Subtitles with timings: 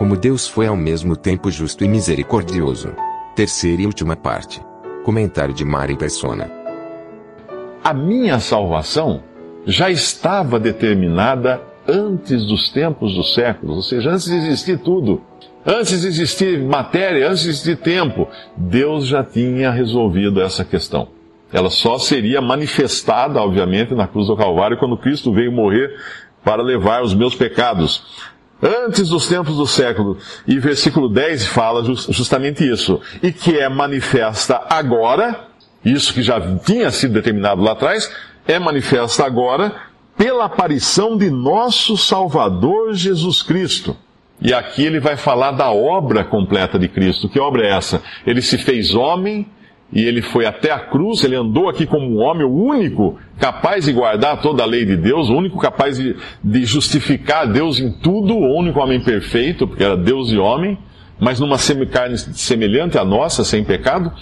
[0.00, 2.94] Como Deus foi ao mesmo tempo justo e misericordioso.
[3.36, 4.58] Terceira e última parte.
[5.04, 6.50] Comentário de Mari Persona.
[7.84, 9.22] A minha salvação
[9.66, 15.20] já estava determinada antes dos tempos dos séculos, ou seja, antes de existir tudo.
[15.66, 21.08] Antes de existir matéria, antes de existir tempo, Deus já tinha resolvido essa questão.
[21.52, 25.94] Ela só seria manifestada, obviamente, na cruz do Calvário, quando Cristo veio morrer
[26.42, 28.02] para levar os meus pecados.
[28.62, 30.18] Antes dos tempos do século.
[30.46, 33.00] E versículo 10 fala justamente isso.
[33.22, 35.48] E que é manifesta agora,
[35.84, 38.10] isso que já tinha sido determinado lá atrás,
[38.46, 39.74] é manifesta agora
[40.16, 43.96] pela aparição de nosso Salvador Jesus Cristo.
[44.42, 47.28] E aqui ele vai falar da obra completa de Cristo.
[47.28, 48.02] Que obra é essa?
[48.26, 49.46] Ele se fez homem
[49.92, 53.84] e ele foi até a cruz, ele andou aqui como um homem, o único capaz
[53.84, 57.90] de guardar toda a lei de Deus, o único capaz de, de justificar Deus em
[57.90, 60.78] tudo, o único homem perfeito, porque era Deus e homem,
[61.18, 64.12] mas numa semicarne semelhante à nossa, sem pecado.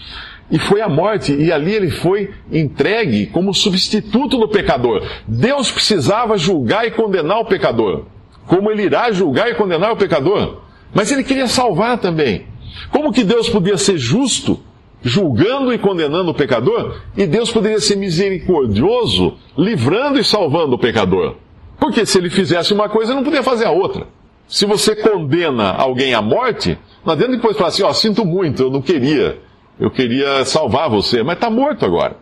[0.51, 5.07] E foi a morte, e ali ele foi entregue como substituto do pecador.
[5.27, 8.07] Deus precisava julgar e condenar o pecador
[8.49, 10.63] como ele irá julgar e condenar o pecador.
[10.93, 12.47] Mas ele queria salvar também.
[12.91, 14.59] Como que Deus podia ser justo,
[15.03, 21.37] julgando e condenando o pecador, e Deus poderia ser misericordioso, livrando e salvando o pecador?
[21.79, 24.07] Porque se ele fizesse uma coisa, ele não podia fazer a outra.
[24.49, 28.63] Se você condena alguém à morte, não adianta depois falar assim, ó, oh, sinto muito,
[28.63, 29.39] eu não queria,
[29.79, 32.17] eu queria salvar você, mas está morto agora.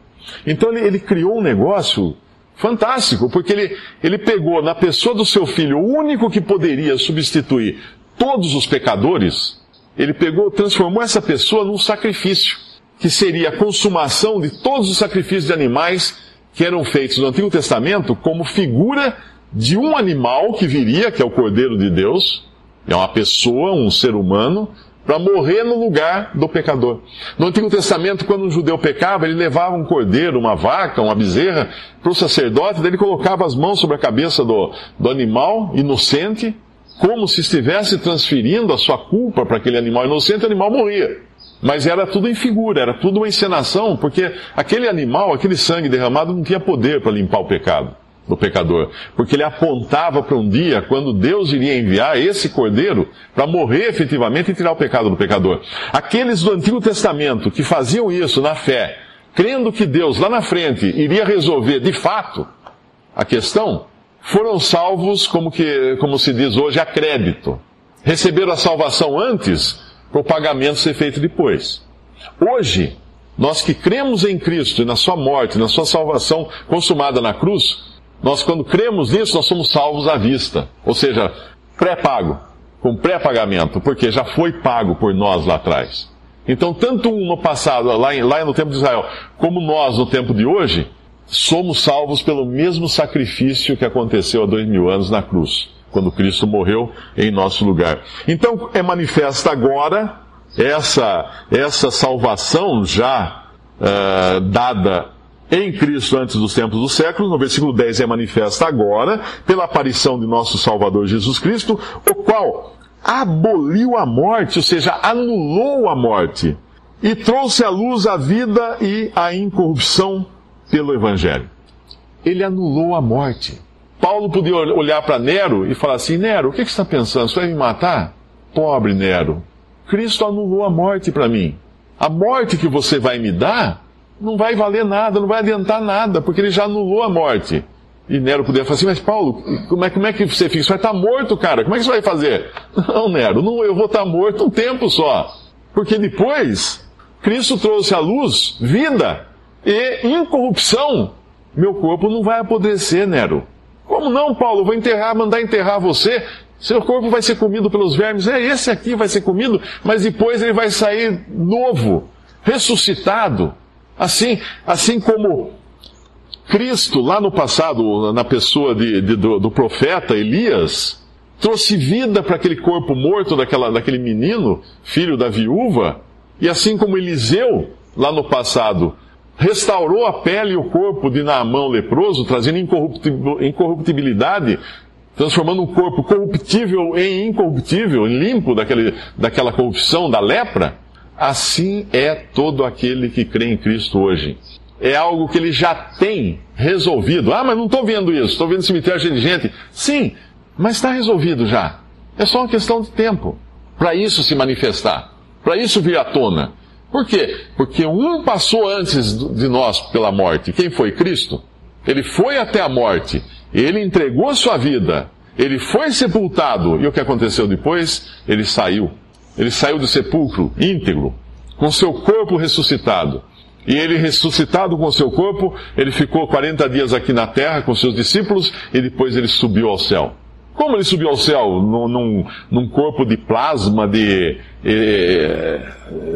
[0.47, 2.17] Então ele, ele criou um negócio
[2.57, 7.79] Fantástico, porque ele, ele pegou na pessoa do seu filho, o único que poderia substituir
[8.19, 9.63] todos os pecadores,
[9.97, 12.57] ele pegou, transformou essa pessoa num sacrifício,
[12.99, 16.19] que seria a consumação de todos os sacrifícios de animais
[16.55, 19.17] que eram feitos no Antigo Testamento como figura
[19.53, 22.47] de um animal que viria, que é o Cordeiro de Deus,
[22.89, 24.71] é uma pessoa, um ser humano,
[25.05, 27.01] para morrer no lugar do pecador.
[27.39, 31.71] No Antigo Testamento, quando um judeu pecava, ele levava um cordeiro, uma vaca, uma bezerra
[32.03, 36.57] para o sacerdote, daí ele colocava as mãos sobre a cabeça do, do animal inocente,
[36.99, 41.26] como se estivesse transferindo a sua culpa para aquele animal inocente, o animal morria.
[41.67, 46.33] Mas era tudo em figura, era tudo uma encenação, porque aquele animal, aquele sangue derramado
[46.33, 47.93] não tinha poder para limpar o pecado
[48.29, 53.49] do pecador, porque ele apontava para um dia quando Deus iria enviar esse cordeiro para
[53.49, 55.61] morrer efetivamente e tirar o pecado do pecador.
[55.93, 58.99] Aqueles do Antigo Testamento que faziam isso na fé,
[59.35, 62.47] crendo que Deus lá na frente iria resolver de fato
[63.15, 63.87] a questão,
[64.21, 67.61] foram salvos como que, como se diz hoje, a crédito.
[68.05, 71.85] Receberam a salvação antes para o pagamento ser feito depois.
[72.41, 72.97] Hoje,
[73.37, 77.85] nós que cremos em Cristo e na sua morte, na sua salvação consumada na cruz,
[78.23, 80.69] nós, quando cremos nisso, nós somos salvos à vista.
[80.85, 81.33] Ou seja,
[81.77, 82.39] pré-pago,
[82.81, 86.11] com pré-pagamento, porque já foi pago por nós lá atrás.
[86.49, 89.05] Então, tanto no passado, lá, em, lá no tempo de Israel,
[89.37, 90.89] como nós no tempo de hoje,
[91.27, 96.47] somos salvos pelo mesmo sacrifício que aconteceu há dois mil anos na cruz, quando Cristo
[96.47, 98.01] morreu em nosso lugar.
[98.29, 100.21] Então, é manifesta agora
[100.55, 103.47] essa, essa salvação já
[103.81, 105.07] uh, dada
[105.51, 110.21] em Cristo antes dos tempos dos séculos, no versículo 10 é manifesta agora, pela aparição
[110.21, 116.55] de nosso Salvador Jesus Cristo, o qual aboliu a morte, ou seja, anulou a morte,
[117.03, 120.27] e trouxe à luz a vida e a incorrupção
[120.71, 121.49] pelo Evangelho.
[122.23, 123.65] Ele anulou a morte.
[124.07, 127.29] Paulo podia olhar para Nero e falar assim: Nero, o que, você está pensando?
[127.29, 128.15] Você vai me matar?
[128.55, 129.43] Pobre Nero.
[129.89, 131.59] Cristo anulou a morte para mim.
[131.99, 133.85] A morte que você vai me dar
[134.21, 137.65] não vai valer nada, não vai adiantar nada, porque ele já anulou a morte.
[138.09, 140.63] E Nero poderia falar assim, mas Paulo, como é, como é que você fica?
[140.63, 142.53] Você vai estar morto, cara, como é que você vai fazer?
[142.87, 145.35] Não, Nero, não, eu vou estar morto um tempo só.
[145.75, 146.89] Porque depois,
[147.23, 149.27] Cristo trouxe à luz vida
[149.65, 151.15] e incorrupção.
[151.53, 153.45] Meu corpo não vai apodrecer, Nero.
[153.87, 154.65] Como não, Paulo?
[154.65, 156.25] vou enterrar, mandar enterrar você.
[156.59, 158.27] Seu corpo vai ser comido pelos vermes.
[158.27, 162.09] É, esse aqui vai ser comido, mas depois ele vai sair novo,
[162.43, 163.55] ressuscitado.
[163.99, 165.53] Assim, assim como
[166.49, 171.05] Cristo, lá no passado, na pessoa de, de, do, do, profeta Elias,
[171.41, 176.01] trouxe vida para aquele corpo morto daquela, daquele menino, filho da viúva,
[176.41, 178.95] e assim como Eliseu, lá no passado,
[179.37, 184.59] restaurou a pele e o corpo de Naamão leproso, trazendo incorruptibilidade,
[185.15, 190.79] transformando um corpo corruptível em incorruptível, limpo daquele, daquela corrupção, da lepra,
[191.17, 194.37] assim é todo aquele que crê em Cristo hoje.
[194.81, 197.33] É algo que ele já tem resolvido.
[197.33, 199.51] Ah, mas não estou vendo isso, estou vendo cemitério cheio de gente.
[199.71, 200.13] Sim,
[200.57, 201.81] mas está resolvido já.
[202.19, 203.39] É só uma questão de tempo
[203.79, 205.13] para isso se manifestar,
[205.43, 206.53] para isso vir à tona.
[206.97, 207.45] Por quê?
[207.59, 210.51] Porque um passou antes de nós pela morte.
[210.51, 210.93] Quem foi?
[210.93, 211.43] Cristo.
[211.87, 213.23] Ele foi até a morte.
[213.53, 215.11] Ele entregou sua vida.
[215.39, 216.81] Ele foi sepultado.
[216.81, 218.11] E o que aconteceu depois?
[218.27, 218.93] Ele saiu.
[219.37, 221.15] Ele saiu do sepulcro íntegro,
[221.59, 223.23] com seu corpo ressuscitado.
[223.67, 227.95] E ele ressuscitado com seu corpo, ele ficou 40 dias aqui na terra com seus
[227.95, 230.17] discípulos e depois ele subiu ao céu.
[230.57, 231.61] Como ele subiu ao céu?
[231.61, 235.61] Num, num, corpo de plasma, de eh,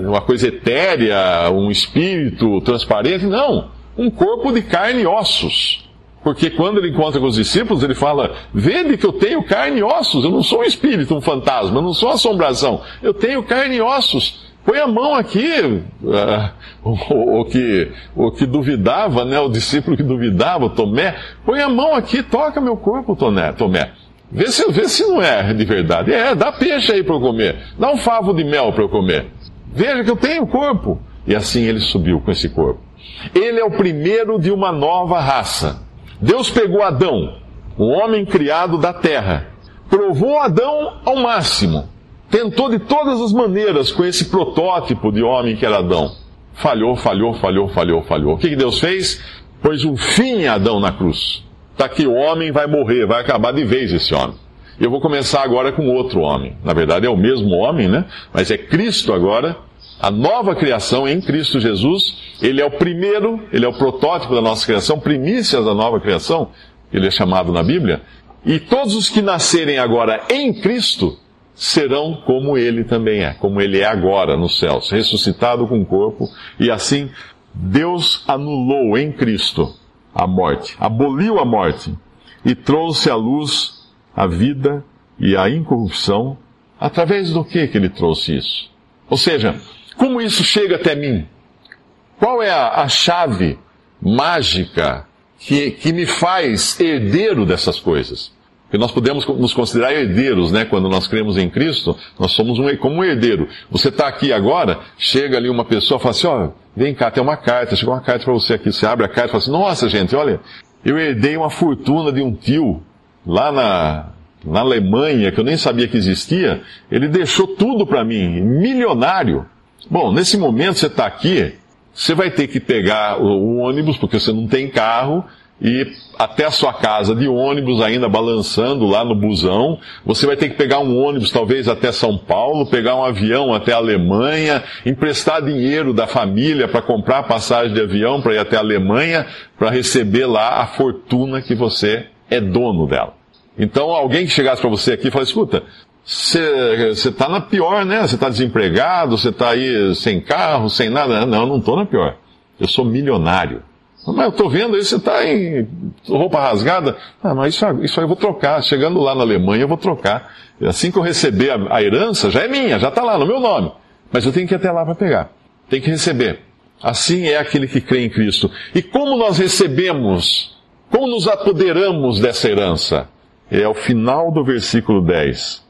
[0.06, 3.26] uma coisa etérea, um espírito transparente?
[3.26, 3.70] Não.
[3.98, 5.86] Um corpo de carne e ossos.
[6.24, 9.82] Porque quando ele encontra com os discípulos, ele fala: Vede que eu tenho carne e
[9.82, 13.76] ossos, eu não sou um espírito, um fantasma, eu não sou assombração, eu tenho carne
[13.76, 14.48] e ossos.
[14.64, 15.48] Põe a mão aqui,
[16.02, 16.50] uh,
[16.84, 21.16] o, o, que, o que duvidava, né, o discípulo que duvidava, Tomé,
[21.46, 23.52] põe a mão aqui, toca meu corpo, Tomé.
[23.52, 23.90] Tomé.
[24.32, 26.12] Vê se, vê se não é de verdade.
[26.12, 27.56] É, dá peixe aí para eu comer.
[27.78, 29.26] Dá um favo de mel para eu comer.
[29.72, 31.00] Veja que eu tenho corpo.
[31.26, 32.80] E assim ele subiu com esse corpo.
[33.34, 35.82] Ele é o primeiro de uma nova raça.
[36.20, 37.38] Deus pegou Adão,
[37.76, 39.48] o homem criado da terra,
[39.88, 41.88] provou Adão ao máximo.
[42.30, 46.14] Tentou de todas as maneiras com esse protótipo de homem que era Adão.
[46.54, 48.34] Falhou, falhou, falhou, falhou, falhou.
[48.34, 49.20] O que, Deus fez?
[49.62, 51.42] Pôs um fim a Adão na cruz
[51.80, 54.36] está que o homem vai morrer, vai acabar de vez esse homem.
[54.78, 56.54] Eu vou começar agora com outro homem.
[56.62, 58.04] Na verdade é o mesmo homem, né?
[58.34, 59.56] Mas é Cristo agora,
[59.98, 62.18] a nova criação em Cristo Jesus.
[62.42, 66.50] Ele é o primeiro, ele é o protótipo da nossa criação, primícias da nova criação,
[66.92, 68.02] ele é chamado na Bíblia.
[68.44, 71.18] E todos os que nascerem agora em Cristo
[71.54, 76.26] serão como ele também é, como ele é agora nos céus, ressuscitado com o corpo,
[76.58, 77.10] e assim
[77.54, 79.74] Deus anulou em Cristo
[80.14, 81.94] a morte, aboliu a morte
[82.44, 84.84] e trouxe à luz a vida
[85.18, 86.36] e a incorrupção.
[86.78, 88.70] Através do que que ele trouxe isso?
[89.08, 89.60] Ou seja,
[89.96, 91.26] como isso chega até mim?
[92.18, 93.58] Qual é a, a chave
[94.00, 95.06] mágica
[95.38, 98.32] que, que me faz herdeiro dessas coisas?
[98.70, 100.64] Porque nós podemos nos considerar herdeiros, né?
[100.64, 103.48] Quando nós cremos em Cristo, nós somos um, como um herdeiro.
[103.68, 107.36] Você está aqui agora, chega ali uma pessoa fala assim, ó, vem cá, tem uma
[107.36, 108.72] carta, chegou uma carta para você aqui.
[108.72, 110.38] Você abre a carta e fala assim, nossa gente, olha,
[110.84, 112.80] eu herdei uma fortuna de um tio
[113.26, 114.10] lá na,
[114.44, 116.62] na Alemanha, que eu nem sabia que existia.
[116.92, 119.46] Ele deixou tudo para mim, milionário.
[119.90, 121.54] Bom, nesse momento você está aqui,
[121.92, 125.24] você vai ter que pegar o, o ônibus, porque você não tem carro,
[125.60, 125.86] e
[126.18, 129.78] até a sua casa de ônibus ainda balançando lá no busão.
[130.04, 133.72] Você vai ter que pegar um ônibus talvez até São Paulo, pegar um avião até
[133.72, 138.60] a Alemanha, emprestar dinheiro da família para comprar passagem de avião para ir até a
[138.60, 139.26] Alemanha,
[139.58, 143.14] para receber lá a fortuna que você é dono dela.
[143.58, 145.62] Então alguém que chegasse para você aqui e falasse, escuta,
[146.04, 148.00] você está na pior, né?
[148.00, 151.24] Você está desempregado, você está aí sem carro, sem nada.
[151.26, 152.16] Não, não estou na pior.
[152.58, 153.62] Eu sou milionário.
[154.06, 155.68] Mas eu estou vendo aí, você está em
[156.08, 156.96] roupa rasgada.
[157.22, 158.62] Ah, mas isso, isso aí eu vou trocar.
[158.62, 160.32] Chegando lá na Alemanha, eu vou trocar.
[160.62, 163.40] Assim que eu receber a, a herança, já é minha, já está lá no meu
[163.40, 163.72] nome.
[164.10, 165.30] Mas eu tenho que ir até lá para pegar.
[165.68, 166.40] Tem que receber.
[166.82, 168.50] Assim é aquele que crê em Cristo.
[168.74, 170.58] E como nós recebemos,
[170.90, 173.08] como nos apoderamos dessa herança?
[173.50, 175.68] É o final do versículo 10.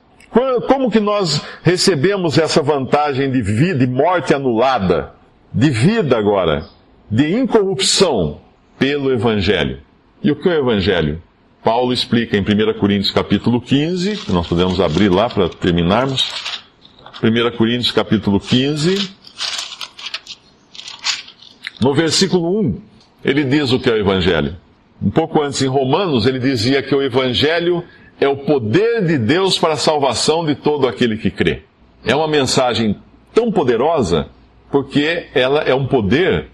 [0.68, 5.14] Como que nós recebemos essa vantagem de vida, de morte anulada?
[5.52, 6.64] De vida agora?
[7.10, 8.40] De incorrupção
[8.78, 9.80] pelo Evangelho.
[10.22, 11.22] E o que é o Evangelho?
[11.62, 16.32] Paulo explica em 1 Coríntios capítulo 15, que nós podemos abrir lá para terminarmos.
[17.22, 19.10] 1 Coríntios capítulo 15,
[21.80, 22.80] no versículo 1,
[23.24, 24.56] ele diz o que é o Evangelho.
[25.02, 27.82] Um pouco antes, em Romanos, ele dizia que o Evangelho
[28.20, 31.62] é o poder de Deus para a salvação de todo aquele que crê.
[32.04, 32.96] É uma mensagem
[33.34, 34.28] tão poderosa
[34.70, 36.48] porque ela é um poder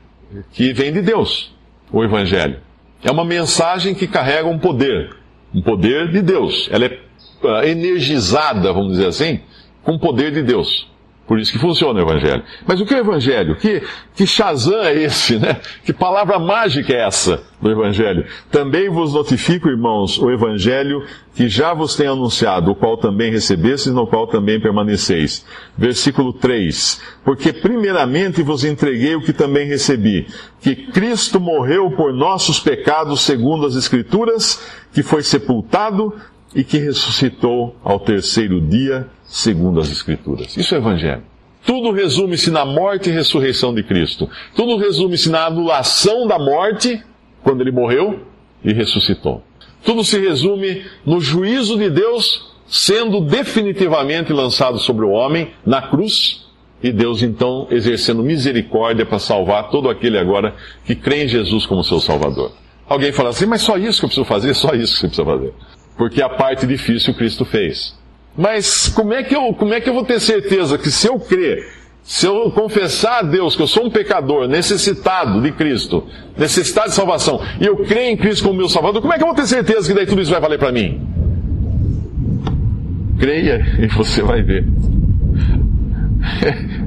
[0.53, 1.55] que vem de Deus,
[1.93, 2.59] o Evangelho.
[3.03, 5.17] É uma mensagem que carrega um poder,
[5.55, 6.69] um poder de Deus.
[6.73, 7.01] Ela é
[7.43, 9.41] uh, energizada, vamos dizer assim,
[9.83, 10.89] com o poder de Deus.
[11.27, 12.43] Por isso que funciona o Evangelho.
[12.65, 13.57] Mas o que é o Evangelho?
[13.57, 13.83] Que,
[14.15, 15.61] que Shazam é esse, né?
[15.85, 18.25] Que palavra mágica é essa do Evangelho?
[18.51, 21.05] Também vos notifico, irmãos, o Evangelho
[21.35, 25.45] que já vos tenho anunciado, o qual também recebestes, no qual também permaneceis.
[25.77, 27.03] Versículo 3.
[27.25, 30.29] Porque primeiramente vos entreguei o que também recebi,
[30.61, 34.65] que Cristo morreu por nossos pecados segundo as Escrituras,
[34.95, 36.15] que foi sepultado
[36.55, 40.57] e que ressuscitou ao terceiro dia segundo as Escrituras.
[40.57, 41.23] Isso é Evangelho.
[41.65, 44.31] Tudo resume-se na morte e ressurreição de Cristo.
[44.55, 47.03] Tudo resume-se na anulação da morte,
[47.43, 48.21] quando ele morreu
[48.65, 49.43] e ressuscitou.
[49.85, 56.47] Tudo se resume no juízo de Deus sendo definitivamente lançado sobre o homem na cruz
[56.83, 60.55] e Deus então exercendo misericórdia para salvar todo aquele agora
[60.85, 62.53] que crê em Jesus como seu Salvador.
[62.89, 64.55] Alguém fala assim, mas só isso que eu preciso fazer?
[64.55, 65.53] Só isso que você precisa fazer.
[65.97, 67.97] Porque a parte difícil Cristo fez.
[68.37, 71.19] Mas como é que eu, como é que eu vou ter certeza que se eu
[71.19, 71.67] crer,
[72.03, 76.05] se eu confessar a Deus que eu sou um pecador, necessitado de Cristo,
[76.37, 79.27] necessitado de salvação, e eu creio em Cristo como meu Salvador, como é que eu
[79.27, 81.01] vou ter certeza que daí tudo isso vai valer para mim?
[83.19, 84.65] Creia e você vai ver.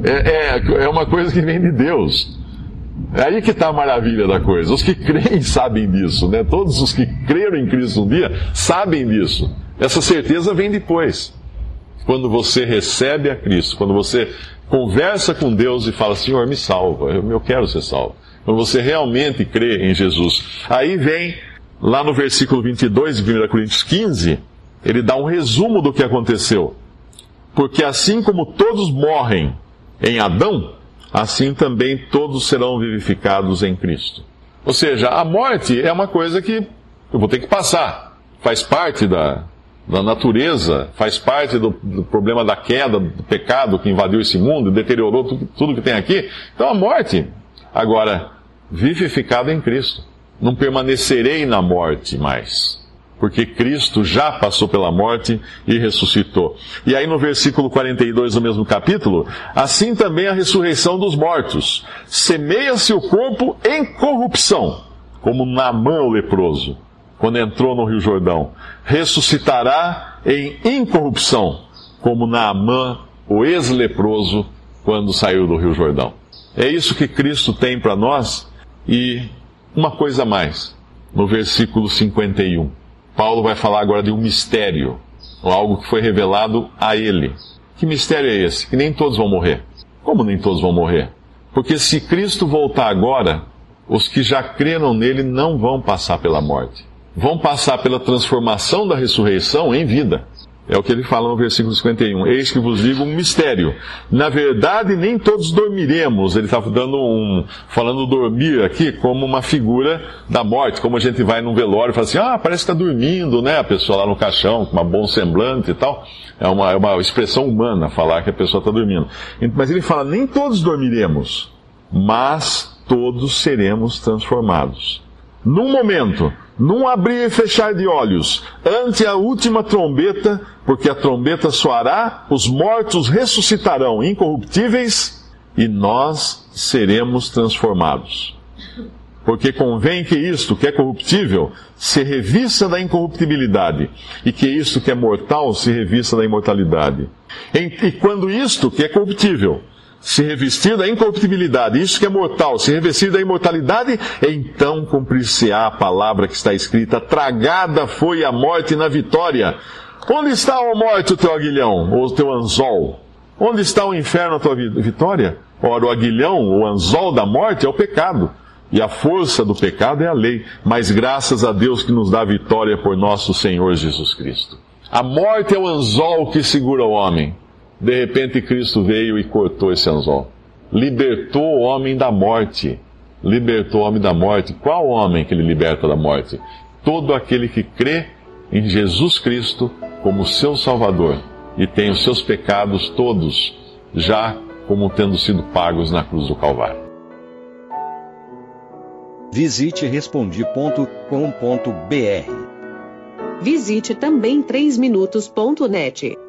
[0.01, 2.39] É, é, é uma coisa que vem de Deus.
[3.13, 4.73] É aí que está a maravilha da coisa.
[4.73, 6.43] Os que creem sabem disso, né?
[6.43, 9.53] Todos os que creram em Cristo um dia sabem disso.
[9.79, 11.33] Essa certeza vem depois
[12.05, 14.33] quando você recebe a Cristo, quando você
[14.67, 18.15] conversa com Deus e fala, Senhor, me salva, eu, quero ser salvo.
[18.45, 20.45] Quando você realmente crê em Jesus.
[20.69, 21.35] Aí vem,
[21.81, 24.39] lá no versículo 22 de 1 Coríntios 15,
[24.83, 26.75] ele dá um resumo do que aconteceu.
[27.53, 29.55] Porque assim como todos morrem
[30.01, 30.75] em Adão,
[31.11, 34.23] assim também todos serão vivificados em Cristo.
[34.65, 36.65] Ou seja, a morte é uma coisa que
[37.11, 38.17] eu vou ter que passar.
[38.41, 39.43] Faz parte da,
[39.89, 44.69] da natureza, faz parte do, do, problema da queda, do pecado que invadiu esse mundo,
[44.69, 46.29] deteriorou tudo, tudo que tem aqui.
[46.53, 47.25] Então a morte.
[47.74, 48.29] Agora,
[48.69, 50.08] vivificado em Cristo.
[50.39, 52.79] Não permanecerei na morte mais.
[53.19, 56.55] Porque Cristo já passou pela morte e ressuscitou.
[56.86, 61.86] E aí no versículo 42 do mesmo capítulo, assim também a ressurreição dos mortos.
[62.05, 64.84] Semeia-se o corpo em corrupção,
[65.19, 66.77] como Naamã o leproso
[67.19, 68.53] quando entrou no Rio Jordão.
[68.83, 71.65] Ressuscitará em incorrupção,
[72.01, 74.45] como Naamã, o ex-leproso,
[74.83, 76.13] quando saiu do Rio Jordão.
[76.55, 78.49] É isso que Cristo tem para nós
[78.88, 79.29] e
[79.75, 80.75] uma coisa mais.
[81.13, 82.71] No versículo 51,
[83.15, 84.99] Paulo vai falar agora de um mistério,
[85.43, 87.35] algo que foi revelado a ele.
[87.77, 88.65] Que mistério é esse?
[88.67, 89.63] Que nem todos vão morrer.
[90.03, 91.09] Como nem todos vão morrer?
[91.53, 93.43] Porque se Cristo voltar agora,
[93.88, 98.95] os que já creram nele não vão passar pela morte vão passar pela transformação da
[98.95, 100.25] ressurreição em vida.
[100.69, 102.27] É o que ele fala no versículo 51.
[102.27, 103.73] Eis que vos digo um mistério.
[104.11, 106.35] Na verdade, nem todos dormiremos.
[106.35, 109.99] Ele está dando um, falando dormir aqui como uma figura
[110.29, 112.73] da morte, como a gente vai num velório e fala assim, ah, parece que está
[112.85, 113.57] dormindo, né?
[113.57, 116.05] A pessoa lá no caixão, com uma bom semblante e tal.
[116.39, 119.07] É uma, é uma expressão humana falar que a pessoa está dormindo.
[119.55, 121.51] Mas ele fala, nem todos dormiremos,
[121.91, 125.01] mas todos seremos transformados.
[125.43, 131.49] Num momento, num abrir e fechar de olhos, ante a última trombeta, porque a trombeta
[131.49, 135.25] soará, os mortos ressuscitarão incorruptíveis
[135.55, 138.37] e nós seremos transformados.
[139.23, 143.89] Porque convém que isto que é corruptível se revista da incorruptibilidade,
[144.25, 147.09] e que isto que é mortal se revista da imortalidade.
[147.53, 149.61] E quando isto que é corruptível
[150.01, 155.71] se revestir da incorruptibilidade, isso que é mortal, se revestir da imortalidade, então cumprir-se-á a
[155.71, 159.55] palavra que está escrita: tragada foi a morte na vitória.
[160.11, 162.99] Onde está, a morte, o teu aguilhão, ou o teu anzol?
[163.39, 165.37] Onde está o inferno, a tua vitória?
[165.61, 168.31] Ora, o aguilhão, o anzol da morte é o pecado.
[168.71, 170.45] E a força do pecado é a lei.
[170.63, 174.57] Mas graças a Deus que nos dá vitória por nosso Senhor Jesus Cristo.
[174.91, 177.35] A morte é o anzol que segura o homem.
[177.79, 180.29] De repente Cristo veio e cortou esse anzol.
[180.71, 182.79] Libertou o homem da morte.
[183.24, 184.53] Libertou o homem da morte.
[184.53, 186.39] Qual homem que ele liberta da morte?
[186.83, 188.07] Todo aquele que crê
[188.51, 189.71] em Jesus Cristo
[190.01, 191.17] como seu Salvador
[191.57, 193.57] e tem os seus pecados todos
[193.93, 196.89] já como tendo sido pagos na cruz do Calvário.
[199.31, 200.79] Visite respondi.com.br.
[203.41, 206.28] Visite também 3minutos.net.